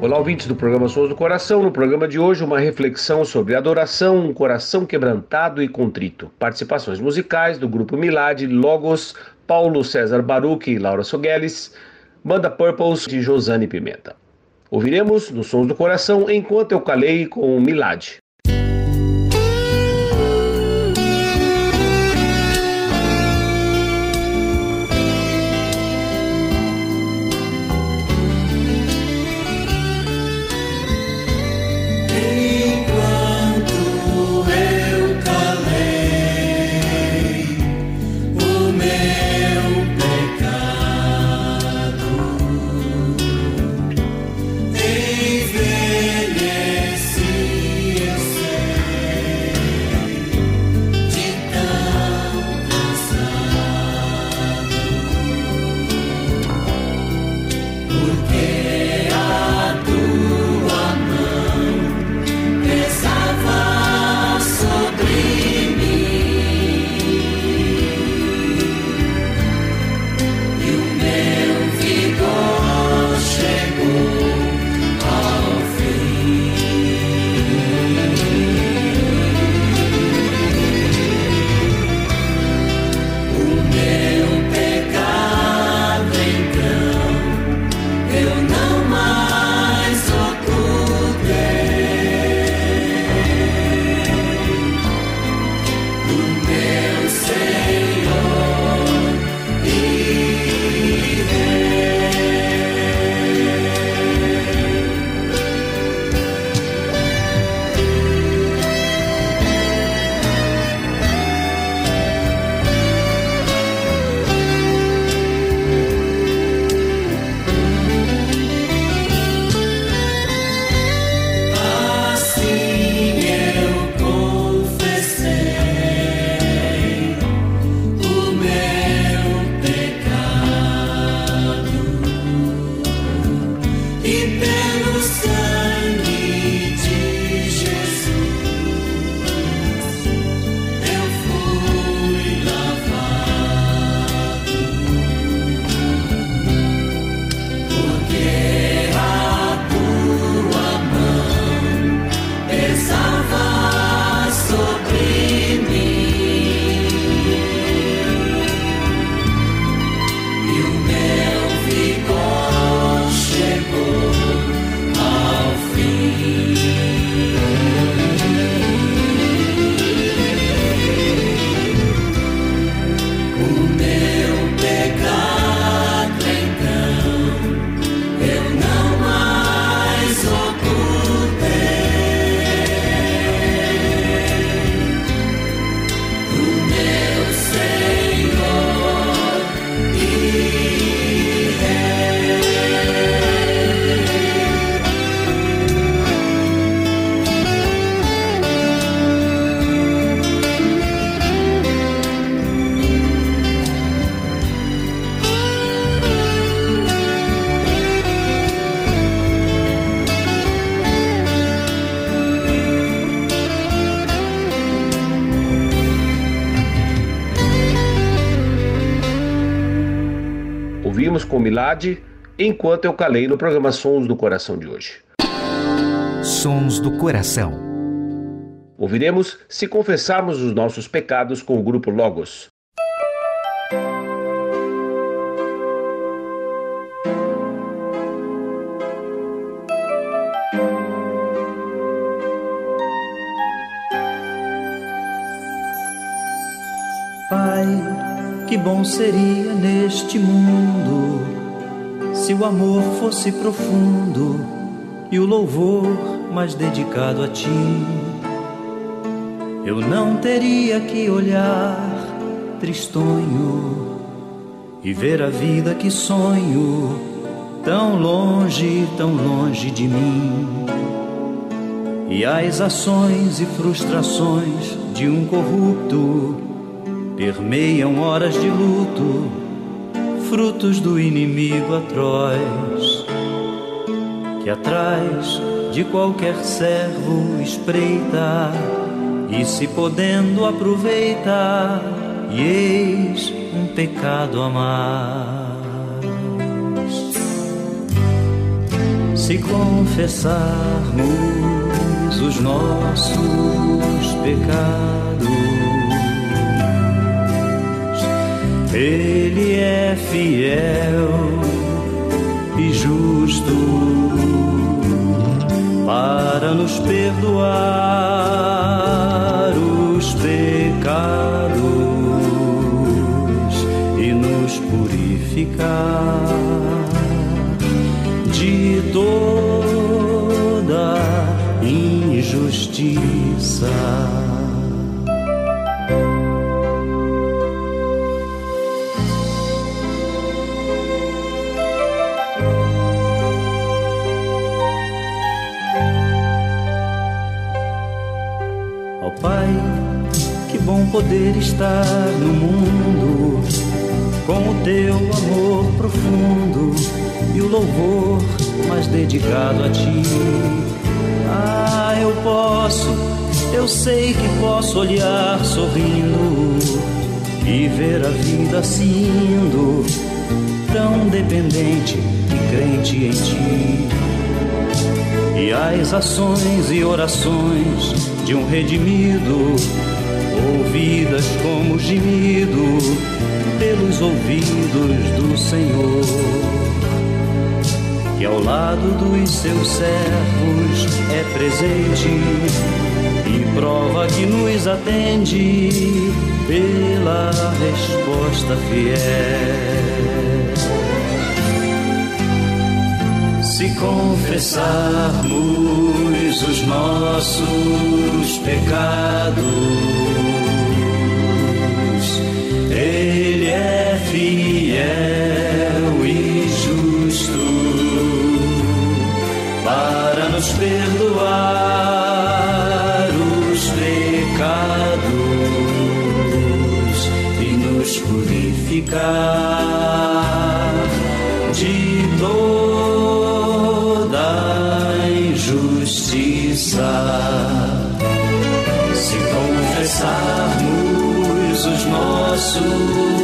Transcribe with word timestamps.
Olá, 0.00 0.16
ouvintes 0.16 0.46
do 0.46 0.54
programa 0.54 0.88
Sons 0.88 1.08
do 1.08 1.16
Coração. 1.16 1.60
No 1.60 1.72
programa 1.72 2.06
de 2.06 2.20
hoje, 2.20 2.44
uma 2.44 2.60
reflexão 2.60 3.24
sobre 3.24 3.56
adoração, 3.56 4.16
um 4.16 4.32
coração 4.32 4.86
quebrantado 4.86 5.60
e 5.60 5.66
contrito. 5.66 6.30
Participações 6.38 7.00
musicais 7.00 7.58
do 7.58 7.68
grupo 7.68 7.96
Milad, 7.96 8.46
Logos, 8.46 9.16
Paulo 9.44 9.82
César 9.82 10.22
Baruch 10.22 10.70
e 10.70 10.78
Laura 10.78 11.02
Sogueles, 11.02 11.74
Banda 12.22 12.48
Purples 12.48 13.06
de 13.08 13.20
Josane 13.20 13.66
Pimenta. 13.66 14.14
Ouviremos 14.70 15.32
nos 15.32 15.48
Sons 15.48 15.66
do 15.66 15.74
Coração 15.74 16.30
enquanto 16.30 16.70
eu 16.70 16.80
calei 16.80 17.26
com 17.26 17.60
Milad. 17.60 18.18
Com 221.38 221.42
Milad, 221.42 221.98
enquanto 222.36 222.84
eu 222.84 222.92
calei 222.92 223.28
no 223.28 223.38
programa 223.38 223.70
Sons 223.70 224.08
do 224.08 224.16
Coração 224.16 224.58
de 224.58 224.66
hoje. 224.66 224.98
Sons 226.20 226.80
do 226.80 226.98
Coração. 226.98 227.52
Ouviremos 228.76 229.38
Se 229.48 229.68
Confessarmos 229.68 230.42
os 230.42 230.52
Nossos 230.52 230.88
Pecados 230.88 231.40
com 231.40 231.56
o 231.56 231.62
grupo 231.62 231.90
Logos. 231.90 232.48
Que 248.48 248.56
bom 248.56 248.82
seria 248.82 249.52
neste 249.52 250.18
mundo 250.18 251.20
se 252.14 252.32
o 252.32 252.46
amor 252.46 252.82
fosse 252.98 253.30
profundo 253.30 254.40
e 255.12 255.18
o 255.18 255.26
louvor 255.26 255.86
mais 256.32 256.54
dedicado 256.54 257.22
a 257.22 257.28
ti. 257.28 257.46
Eu 259.66 259.82
não 259.82 260.16
teria 260.16 260.80
que 260.80 261.10
olhar 261.10 261.76
tristonho 262.58 263.98
e 264.82 264.94
ver 264.94 265.20
a 265.20 265.28
vida 265.28 265.74
que 265.74 265.90
sonho 265.90 266.98
tão 267.62 268.00
longe, 268.00 268.88
tão 268.96 269.12
longe 269.12 269.70
de 269.70 269.86
mim. 269.86 270.48
E 272.08 272.24
as 272.24 272.62
ações 272.62 273.40
e 273.40 273.44
frustrações 273.44 274.78
de 274.94 275.06
um 275.06 275.26
corrupto 275.26 276.47
permeiam 277.18 277.98
horas 277.98 278.40
de 278.40 278.48
luto, 278.48 279.28
frutos 280.30 280.78
do 280.78 281.00
inimigo 281.00 281.74
atroz, 281.74 283.04
que 284.44 284.48
atrás 284.48 285.42
de 285.72 285.82
qualquer 285.82 286.36
servo 286.36 287.42
espreita 287.42 288.52
e 289.28 289.44
se 289.44 289.66
podendo 289.66 290.46
aproveita, 290.46 291.82
e 292.30 292.40
eis 292.40 293.32
um 293.52 293.66
pecado 293.74 294.40
a 294.40 294.48
mais. 294.48 295.58
Se 299.16 299.38
confessarmos 299.38 300.38
os 302.20 302.40
nossos 302.40 303.18
pecados, 304.22 305.17
ele 308.74 309.54
é 309.54 309.96
fiel 310.10 311.08
e 312.58 312.72
justo 312.72 313.56
para 315.86 316.52
nos 316.52 316.78
perdoar 316.80 317.48
os 319.96 320.14
pecados 320.14 321.58
e 323.98 324.12
nos 324.12 324.58
purificar 324.58 326.26
de 328.32 328.82
toda 328.92 329.78
injustiça. 331.62 332.58
Poder 350.86 351.36
estar 351.36 351.84
no 352.20 352.32
mundo 352.32 353.42
com 354.26 354.50
o 354.50 354.54
teu 354.64 354.94
amor 354.94 355.72
profundo 355.76 356.74
e 357.34 357.40
o 357.40 357.48
louvor 357.48 358.22
mais 358.68 358.86
dedicado 358.86 359.64
a 359.64 359.70
ti. 359.70 360.02
Ah, 361.28 361.96
eu 362.00 362.12
posso, 362.22 362.88
eu 363.52 363.68
sei 363.68 364.14
que 364.14 364.40
posso 364.40 364.78
olhar 364.78 365.44
sorrindo 365.44 366.58
e 367.46 367.68
ver 367.68 368.04
a 368.04 368.10
vida 368.10 368.58
assim 368.58 369.38
tão 370.72 371.08
dependente 371.08 371.98
e 371.98 372.50
crente 372.50 372.96
em 372.96 373.10
ti. 373.10 373.88
E 375.36 375.52
as 375.52 375.92
ações 375.92 376.70
e 376.70 376.84
orações 376.84 377.94
de 378.24 378.34
um 378.34 378.46
redimido 378.48 379.56
ouvidas 380.48 381.24
como 381.42 381.78
gemido 381.78 382.78
pelos 383.58 384.00
ouvidos 384.00 384.96
do 385.16 385.36
Senhor, 385.36 386.04
que 388.18 388.24
ao 388.24 388.40
lado 388.42 388.96
dos 388.98 389.30
seus 389.30 389.68
servos 389.68 390.86
é 391.12 391.24
presente 391.34 392.08
e 393.26 393.44
prova 393.54 394.06
que 394.06 394.26
nos 394.26 394.66
atende 394.66 395.82
pela 396.46 397.30
resposta 397.60 398.56
fiel. 398.70 398.98
Se 403.42 403.68
confessarmos 403.74 405.67
os 406.42 406.62
nossos 406.62 408.38
pecados, 408.44 409.44
Ele 412.70 413.46
é 413.46 414.00
fiel 414.10 414.86
e 416.06 416.48
justo 416.48 417.38
para 419.64 420.28
nos 420.28 420.48
perdoar 420.52 421.08
os 423.52 423.70
pecados 423.70 425.08
e 427.40 427.44
nos 427.56 427.98
purificar 427.98 429.67
nossos 442.60 443.17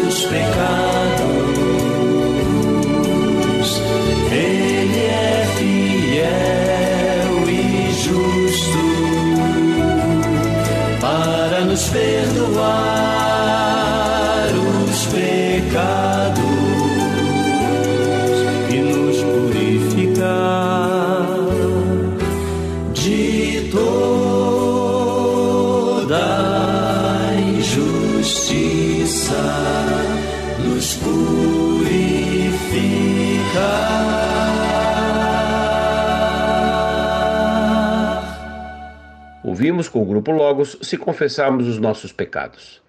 Com 39.88 40.03
o 40.03 40.05
grupo 40.05 40.33
Logos 40.33 40.76
se 40.83 40.97
confessarmos 40.97 41.69
os 41.69 41.79
nossos 41.79 42.12
pecados. 42.12 42.83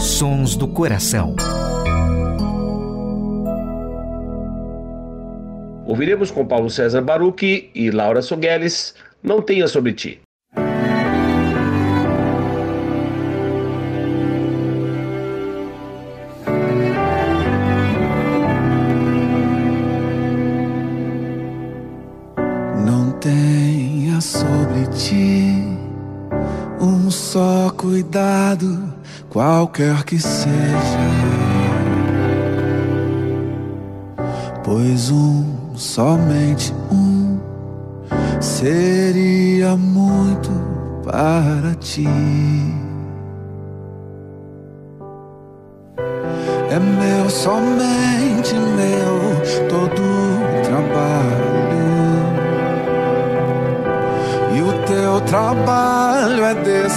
Sons 0.00 0.56
do 0.56 0.68
coração. 0.68 1.34
Ouviremos 5.86 6.30
com 6.30 6.46
Paulo 6.46 6.70
César 6.70 7.02
Baruch 7.02 7.70
e 7.74 7.90
Laura 7.90 8.22
Sogueles, 8.22 8.94
Não 9.22 9.42
Tenha 9.42 9.68
Sobre 9.68 9.92
Ti. 9.92 10.23
Cuidado, 27.84 28.94
qualquer 29.28 30.04
que 30.04 30.18
seja. 30.18 31.04
pois 34.64 35.10
um, 35.10 35.76
somente 35.76 36.72
um, 36.90 37.38
seria 38.40 39.76
muito 39.76 40.50
para 41.04 41.74
ti. 41.74 42.08
É 46.70 46.78
meu, 46.78 47.28
somente 47.28 48.54
meu, 48.54 49.68
todo 49.68 50.00
o 50.00 50.62
trabalho. 50.62 51.84
E 54.56 54.62
o 54.62 54.72
teu 54.86 55.20
trabalho 55.26 55.83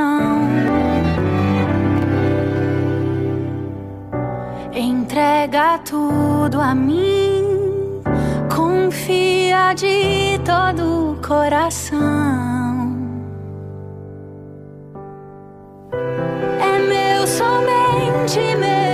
decisão. 0.00 0.48
Entrega 4.72 5.78
tudo 5.78 6.60
a 6.60 6.74
mim, 6.74 8.00
confia 8.54 9.74
de 9.74 10.38
todo 10.44 11.12
o 11.12 11.16
coração. 11.26 11.98
É 16.60 16.78
meu, 16.78 17.26
somente 17.26 18.40
meu, 18.56 18.89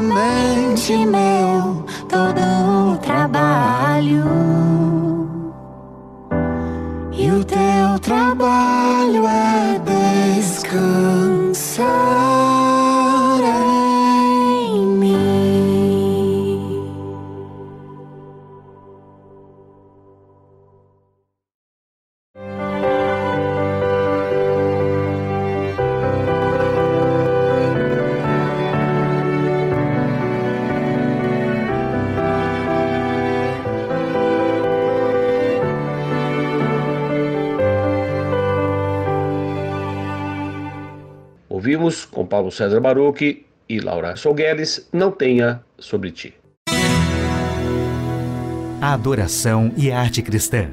somente 0.00 1.04
meu, 1.04 1.84
todo 2.08 2.94
o 2.94 2.98
trabalho. 2.98 4.99
Paulo 42.50 42.52
César 42.52 42.80
Baruch 42.80 43.46
e 43.68 43.80
Laura 43.80 44.16
Sogueles, 44.16 44.88
Não 44.92 45.12
Tenha 45.12 45.62
Sobre 45.78 46.10
Ti. 46.10 46.34
A 48.80 48.92
adoração 48.92 49.72
e 49.76 49.90
a 49.92 50.00
arte 50.00 50.20
cristã. 50.20 50.68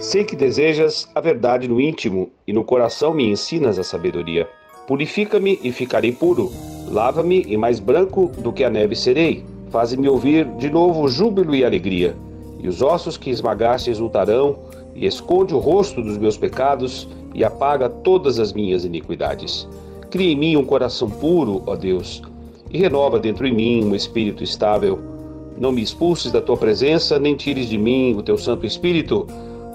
Sei 0.00 0.24
que 0.24 0.34
desejas 0.34 1.08
a 1.14 1.20
verdade 1.20 1.68
no 1.68 1.80
íntimo 1.80 2.30
e 2.46 2.52
no 2.52 2.64
coração 2.64 3.12
me 3.12 3.28
ensinas 3.28 3.78
a 3.78 3.84
sabedoria. 3.84 4.48
Purifica-me 4.86 5.58
e 5.62 5.70
ficarei 5.70 6.12
puro. 6.12 6.50
Lava-me 6.88 7.44
e 7.46 7.56
mais 7.56 7.78
branco 7.78 8.32
do 8.38 8.52
que 8.52 8.64
a 8.64 8.70
neve 8.70 8.96
serei. 8.96 9.44
Faze-me 9.70 10.08
ouvir 10.08 10.46
de 10.56 10.70
novo 10.70 11.06
júbilo 11.08 11.54
e 11.54 11.64
alegria. 11.64 12.16
E 12.58 12.68
os 12.68 12.80
ossos 12.82 13.16
que 13.16 13.30
esmagaste 13.30 13.90
exultarão, 13.90 14.58
e 14.94 15.06
esconde 15.06 15.54
o 15.54 15.58
rosto 15.58 16.02
dos 16.02 16.18
meus 16.18 16.36
pecados 16.36 17.08
e 17.34 17.44
apaga 17.44 17.88
todas 17.88 18.38
as 18.38 18.52
minhas 18.52 18.84
iniquidades. 18.84 19.68
Cria 20.10 20.32
em 20.32 20.36
mim 20.36 20.56
um 20.56 20.64
coração 20.64 21.08
puro, 21.08 21.62
ó 21.66 21.76
Deus, 21.76 22.22
e 22.70 22.78
renova 22.78 23.18
dentro 23.18 23.46
em 23.46 23.54
mim 23.54 23.84
um 23.84 23.94
espírito 23.94 24.42
estável. 24.42 24.98
Não 25.56 25.72
me 25.72 25.82
expulses 25.82 26.32
da 26.32 26.40
tua 26.40 26.56
presença, 26.56 27.18
nem 27.18 27.36
tires 27.36 27.68
de 27.68 27.76
mim 27.76 28.14
o 28.16 28.22
teu 28.22 28.38
Santo 28.38 28.66
Espírito. 28.66 29.26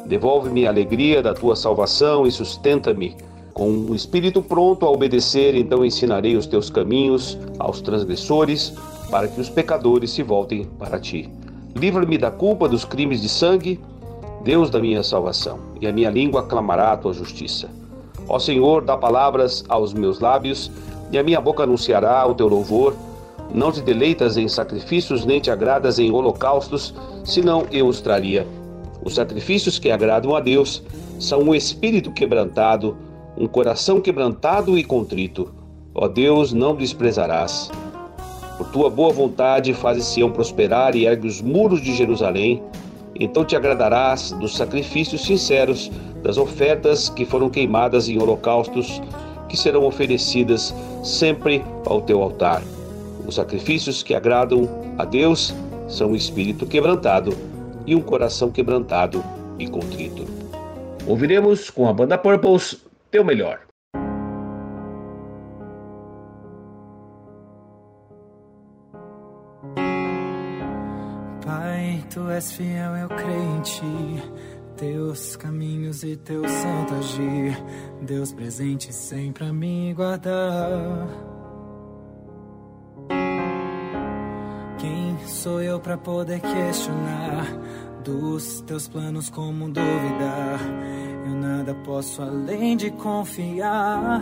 Devolve-me 0.05 0.65
a 0.65 0.69
alegria 0.69 1.21
da 1.21 1.33
tua 1.33 1.55
salvação 1.55 2.25
e 2.25 2.31
sustenta-me. 2.31 3.15
Com 3.53 3.69
um 3.69 3.95
espírito 3.95 4.41
pronto 4.41 4.85
a 4.85 4.91
obedecer, 4.91 5.55
então 5.55 5.85
ensinarei 5.85 6.35
os 6.35 6.45
teus 6.45 6.69
caminhos 6.69 7.37
aos 7.57 7.79
transgressores, 7.79 8.73
para 9.09 9.27
que 9.27 9.39
os 9.39 9.49
pecadores 9.49 10.11
se 10.11 10.23
voltem 10.23 10.65
para 10.77 10.99
ti. 10.99 11.29
Livra-me 11.75 12.17
da 12.17 12.31
culpa 12.31 12.67
dos 12.67 12.83
crimes 12.83 13.21
de 13.21 13.29
sangue, 13.29 13.79
Deus 14.45 14.69
da 14.69 14.79
minha 14.79 15.01
salvação, 15.01 15.57
e 15.81 15.87
a 15.87 15.91
minha 15.91 16.11
língua 16.11 16.43
clamará 16.43 16.91
a 16.91 16.97
tua 16.97 17.11
justiça. 17.11 17.67
Ó 18.29 18.37
Senhor, 18.37 18.83
dá 18.83 18.95
palavras 18.95 19.65
aos 19.67 19.91
meus 19.91 20.19
lábios, 20.19 20.71
e 21.11 21.17
a 21.17 21.23
minha 21.23 21.41
boca 21.41 21.63
anunciará 21.63 22.23
o 22.27 22.35
teu 22.35 22.47
louvor. 22.47 22.95
Não 23.51 23.71
te 23.71 23.81
deleitas 23.81 24.37
em 24.37 24.47
sacrifícios, 24.47 25.25
nem 25.25 25.39
te 25.39 25.49
agradas 25.49 25.97
em 25.97 26.11
holocaustos, 26.11 26.93
senão 27.23 27.65
eu 27.71 27.87
os 27.87 28.01
traria. 28.01 28.45
Os 29.03 29.15
sacrifícios 29.15 29.79
que 29.79 29.89
agradam 29.89 30.35
a 30.35 30.39
Deus 30.39 30.83
são 31.19 31.39
um 31.41 31.55
espírito 31.55 32.11
quebrantado, 32.11 32.95
um 33.35 33.47
coração 33.47 33.99
quebrantado 33.99 34.77
e 34.77 34.83
contrito. 34.83 35.51
Ó 35.91 36.07
Deus, 36.07 36.53
não 36.53 36.75
desprezarás. 36.75 37.71
Por 38.59 38.67
tua 38.67 38.91
boa 38.91 39.11
vontade, 39.11 39.73
fazes 39.73 40.05
Sião 40.05 40.29
prosperar 40.29 40.95
e 40.95 41.07
ergue 41.07 41.27
os 41.27 41.41
muros 41.41 41.81
de 41.81 41.95
Jerusalém. 41.95 42.61
Então 43.19 43.45
te 43.45 43.55
agradarás 43.55 44.31
dos 44.33 44.55
sacrifícios 44.55 45.25
sinceros, 45.25 45.91
das 46.21 46.37
ofertas 46.37 47.09
que 47.09 47.25
foram 47.25 47.49
queimadas 47.49 48.09
em 48.09 48.21
holocaustos, 48.21 49.01
que 49.47 49.55
serão 49.55 49.85
oferecidas 49.85 50.73
sempre 51.03 51.63
ao 51.85 52.01
teu 52.01 52.21
altar. 52.21 52.61
Os 53.25 53.35
sacrifícios 53.35 54.03
que 54.03 54.13
agradam 54.13 54.67
a 54.97 55.05
Deus 55.05 55.53
são 55.87 56.11
um 56.11 56.15
espírito 56.15 56.65
quebrantado 56.65 57.35
e 57.85 57.95
um 57.95 58.01
coração 58.01 58.51
quebrantado 58.51 59.23
e 59.57 59.67
contrito. 59.67 60.25
Ouviremos 61.07 61.69
com 61.69 61.87
a 61.87 61.93
banda 61.93 62.17
Purples 62.17 62.83
Teu 63.11 63.23
Melhor. 63.23 63.59
Tu 72.15 72.29
és 72.29 72.51
fiel, 72.53 72.95
eu 72.95 73.09
creio 73.09 73.57
em 73.57 73.61
ti. 73.61 74.23
Teus 74.77 75.35
caminhos 75.35 76.01
e 76.03 76.15
teu 76.15 76.47
santo 76.47 76.95
agir, 76.95 77.57
Deus 78.01 78.31
presente 78.31 78.93
sempre 78.93 79.45
a 79.45 79.53
me 79.53 79.93
guardar. 79.93 81.07
Quem 84.77 85.17
sou 85.27 85.61
eu 85.61 85.77
para 85.79 85.97
poder 85.97 86.39
questionar 86.39 87.45
dos 88.03 88.61
teus 88.61 88.87
planos 88.87 89.29
como 89.29 89.65
duvidar? 89.67 90.59
Eu 91.25 91.35
nada 91.35 91.73
posso 91.85 92.21
além 92.21 92.77
de 92.77 92.91
confiar. 92.91 94.21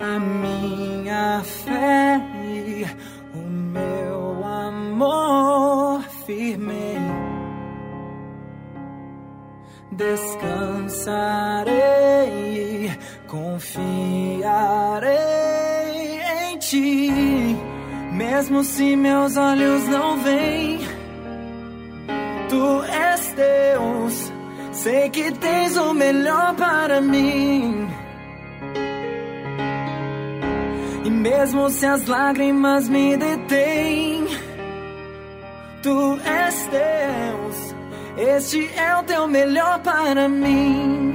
A 0.00 0.18
minha 0.18 1.40
fé 1.44 2.20
e 2.44 2.84
o 3.36 3.48
meu 3.48 4.44
amor 4.44 4.69
firme. 6.24 6.96
Descansarei, 9.92 11.70
confiarei 13.26 14.40
em 16.48 16.58
ti, 16.58 17.56
mesmo 18.12 18.62
se 18.64 18.96
meus 18.96 19.36
olhos 19.36 19.88
não 19.88 20.16
veem. 20.18 20.78
Tu 22.48 22.82
és 22.82 23.34
Deus, 23.34 24.32
sei 24.72 25.10
que 25.10 25.32
tens 25.32 25.76
o 25.76 25.92
melhor 25.92 26.54
para 26.54 27.00
mim. 27.00 27.88
E 31.04 31.10
mesmo 31.10 31.68
se 31.70 31.86
as 31.86 32.06
lágrimas 32.06 32.88
me 32.88 33.16
detêm, 33.16 33.89
tu 35.82 36.18
és 36.24 36.68
Deus, 36.70 37.74
este 38.16 38.70
é 38.76 38.96
o 38.96 39.02
teu 39.02 39.26
melhor 39.26 39.80
para 39.80 40.28
mim. 40.28 41.14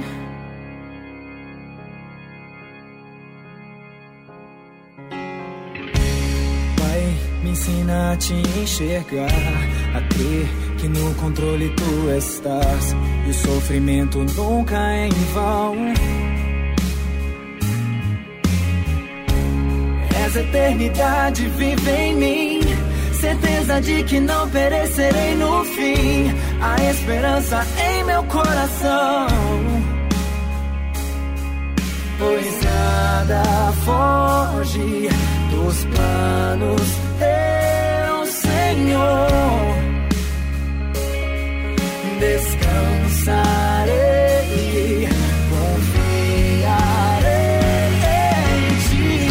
Pai, 6.78 7.16
me 7.42 7.50
ensina 7.50 8.12
a 8.12 8.16
te 8.16 8.34
enxergar, 8.34 9.30
a 9.94 10.00
crer 10.14 10.48
que 10.78 10.88
no 10.88 11.14
controle 11.14 11.70
tu 11.70 12.10
estás, 12.10 12.94
e 13.26 13.30
o 13.30 13.34
sofrimento 13.34 14.18
nunca 14.36 14.76
é 14.76 15.06
em 15.06 15.24
vão. 15.32 15.76
És 20.24 20.36
eternidade, 20.36 21.48
vive 21.50 21.90
em 21.90 22.16
mim. 22.16 22.65
Certeza 23.26 23.80
de 23.80 24.04
que 24.04 24.20
não 24.20 24.48
perecerei 24.50 25.34
no 25.34 25.64
fim. 25.64 26.32
A 26.62 26.76
esperança 26.90 27.66
em 27.76 28.04
meu 28.04 28.22
coração. 28.22 29.26
Pois 32.20 32.62
nada 32.62 33.72
foge 33.84 35.08
dos 35.50 35.84
planos, 35.86 36.88
teu 37.18 38.26
Senhor. 38.26 39.74
Descansarei, 42.20 43.34
confiarei 45.50 46.76
em 48.54 48.70
ti, 48.86 49.28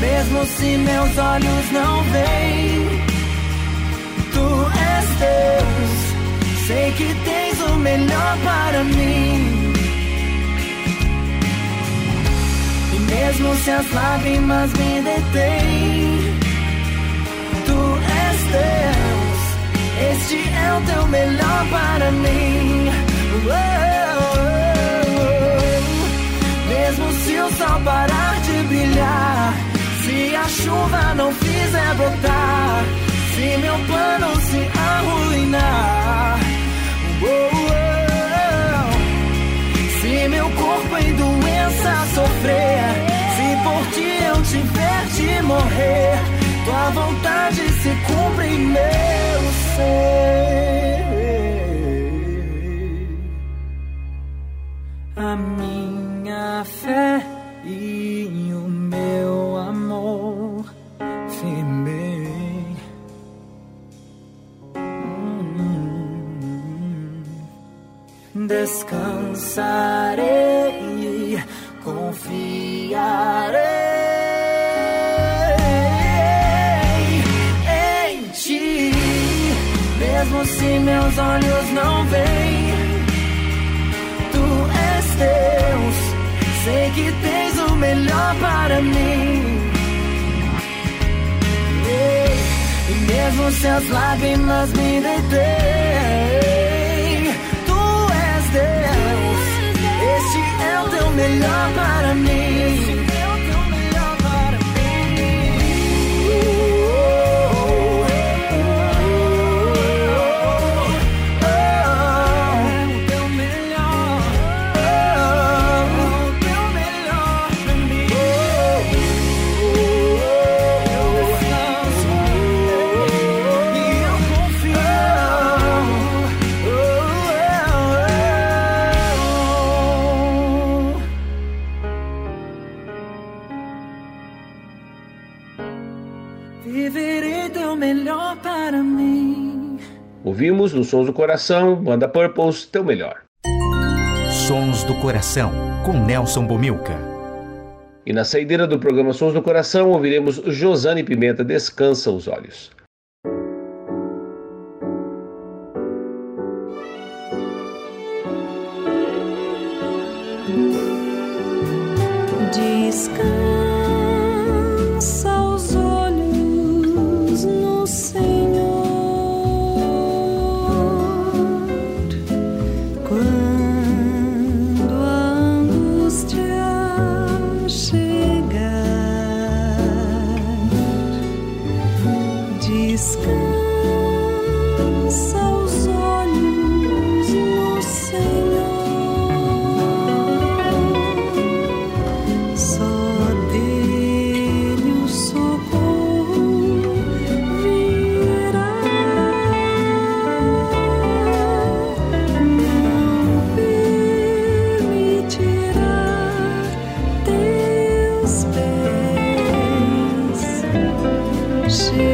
mesmo 0.00 0.44
se 0.44 0.76
meus 0.76 1.18
olhos 1.18 1.70
não 1.70 2.02
veem. 2.02 2.69
Deus, 5.20 5.92
sei 6.66 6.92
que 6.92 7.14
tens 7.24 7.60
o 7.60 7.76
melhor 7.76 8.38
para 8.42 8.84
mim. 8.84 9.72
E 12.94 12.98
mesmo 12.98 13.54
se 13.56 13.70
as 13.70 13.90
lágrimas 13.92 14.72
me 14.72 15.02
detêm, 15.02 16.18
tu 17.66 17.98
és 18.24 18.38
Deus, 18.58 19.40
este 20.12 20.38
é 20.48 20.74
o 20.74 20.80
teu 20.92 21.06
melhor 21.08 21.66
para 21.70 22.10
mim. 22.12 22.90
Oh. 23.46 23.80
Mesmo 26.68 27.12
se 27.12 27.38
o 27.38 27.50
sol 27.58 27.80
parar 27.84 28.40
de 28.40 28.62
brilhar, 28.68 29.54
se 30.02 30.34
a 30.34 30.48
chuva 30.48 31.14
não 31.14 31.32
fizer 31.32 31.94
brotar, 31.94 32.84
se 33.40 33.56
meu 33.56 33.78
plano 33.86 34.40
se 34.48 34.60
arruinar. 34.78 36.38
Oh, 37.22 37.26
oh, 37.26 37.70
oh. 38.76 38.90
Se 40.00 40.28
meu 40.28 40.50
corpo 40.50 40.96
em 40.98 41.14
doença 41.14 41.92
sofrer, 42.14 42.84
se 43.36 43.46
por 43.64 43.82
ti 43.94 44.10
eu 44.28 44.36
tiver 44.42 45.02
de 45.16 45.42
morrer, 45.42 46.18
tua 46.66 46.90
vontade 46.90 47.62
se 47.80 47.92
cumpre 48.06 48.46
em 48.46 48.58
meu 48.58 49.40
ser. 49.74 51.00
A 55.16 55.36
minha 55.36 56.64
fé 56.64 57.22
e 57.64 58.49
Descansarei, 68.50 70.18
confiarei 71.84 73.60
em 78.10 78.22
ti, 78.32 78.90
mesmo 80.00 80.44
se 80.46 80.80
meus 80.80 81.16
olhos 81.16 81.70
não 81.74 82.04
veem. 82.06 83.04
Tu 84.32 84.42
és 84.96 85.06
Deus, 85.14 85.96
sei 86.64 86.90
que 86.90 87.12
tens 87.22 87.56
o 87.70 87.76
melhor 87.76 88.34
para 88.40 88.82
mim. 88.82 89.60
E 92.88 92.92
mesmo 93.12 93.52
se 93.52 93.66
as 93.68 93.88
lágrimas 93.90 94.72
me 94.72 95.00
detêm, 95.00 96.49
melhor 101.12 101.74
para 101.74 102.14
mim. 102.14 103.09
Sons 140.90 141.06
do 141.06 141.12
Coração, 141.12 141.76
Banda 141.76 142.08
Purples, 142.08 142.66
Teu 142.66 142.82
Melhor. 142.82 143.22
Sons 144.48 144.82
do 144.82 144.92
Coração, 144.96 145.52
com 145.86 145.92
Nelson 145.92 146.44
Bomilca. 146.44 146.98
E 148.04 148.12
na 148.12 148.24
saideira 148.24 148.66
do 148.66 148.76
programa 148.76 149.12
Sons 149.12 149.32
do 149.32 149.40
Coração, 149.40 149.90
ouviremos 149.90 150.42
Josane 150.46 151.04
Pimenta, 151.04 151.44
Descansa 151.44 152.10
os 152.10 152.26
Olhos. 152.26 152.72
Descansa 162.52 163.59
pursue. 211.70 212.09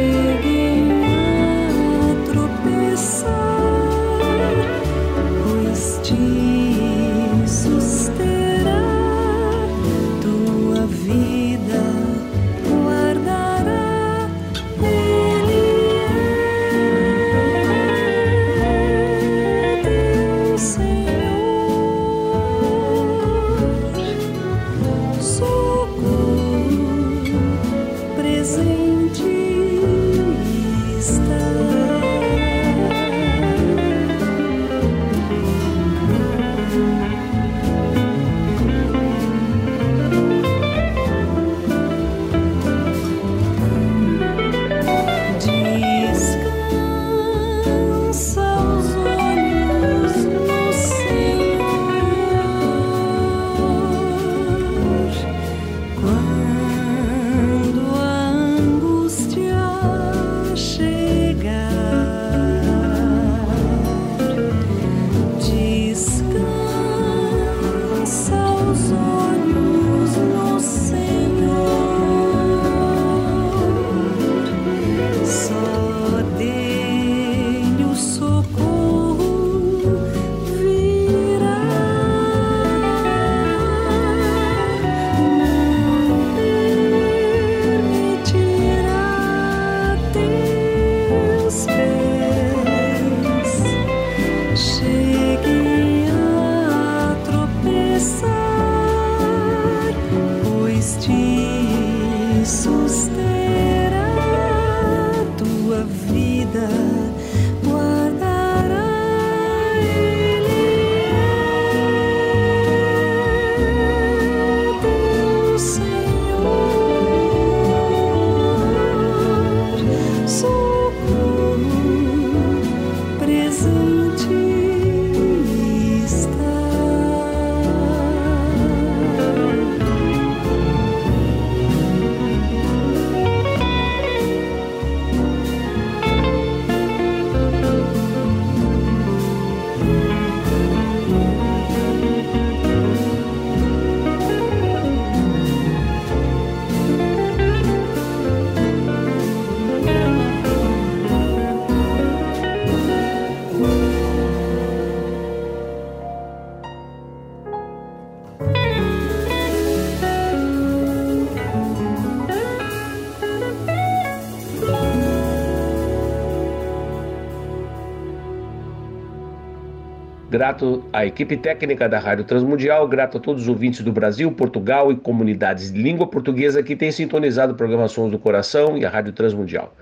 Grato 170.37 170.85
à 170.93 171.07
equipe 171.07 171.35
técnica 171.35 171.89
da 171.89 171.99
Rádio 171.99 172.23
Transmundial, 172.23 172.87
grato 172.87 173.17
a 173.17 173.21
todos 173.21 173.45
os 173.45 173.49
ouvintes 173.49 173.81
do 173.81 173.91
Brasil, 173.91 174.31
Portugal 174.31 174.93
e 174.93 174.97
comunidades 174.97 175.73
de 175.73 175.81
língua 175.81 176.07
portuguesa 176.07 176.63
que 176.63 176.77
têm 176.77 176.93
sintonizado 176.93 177.55
o 177.55 177.57
programa 177.57 177.89
Sons 177.89 178.11
do 178.11 178.19
Coração 178.19 178.77
e 178.77 178.85
a 178.85 178.91
Rádio 178.91 179.15
Transmundial. 179.15 179.75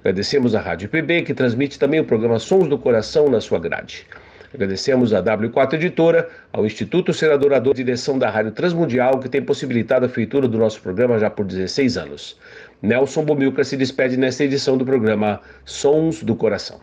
Agradecemos 0.00 0.54
à 0.54 0.60
Rádio 0.60 0.84
IPB, 0.84 1.22
que 1.22 1.32
transmite 1.32 1.78
também 1.78 1.98
o 1.98 2.04
programa 2.04 2.38
Sons 2.38 2.68
do 2.68 2.76
Coração 2.76 3.30
na 3.30 3.40
sua 3.40 3.58
grade. 3.58 4.06
Agradecemos 4.52 5.14
à 5.14 5.22
W4 5.22 5.72
Editora, 5.76 6.28
ao 6.52 6.66
Instituto 6.66 7.14
Senador 7.14 7.58
direção 7.74 8.18
da 8.18 8.28
Rádio 8.28 8.52
Transmundial, 8.52 9.18
que 9.18 9.30
tem 9.30 9.40
possibilitado 9.40 10.04
a 10.04 10.10
feitura 10.10 10.46
do 10.46 10.58
nosso 10.58 10.82
programa 10.82 11.18
já 11.18 11.30
por 11.30 11.46
16 11.46 11.96
anos. 11.96 12.38
Nelson 12.82 13.24
Bomilca 13.24 13.64
se 13.64 13.78
despede 13.78 14.18
nesta 14.18 14.44
edição 14.44 14.76
do 14.76 14.84
programa 14.84 15.40
Sons 15.64 16.22
do 16.22 16.36
Coração. 16.36 16.82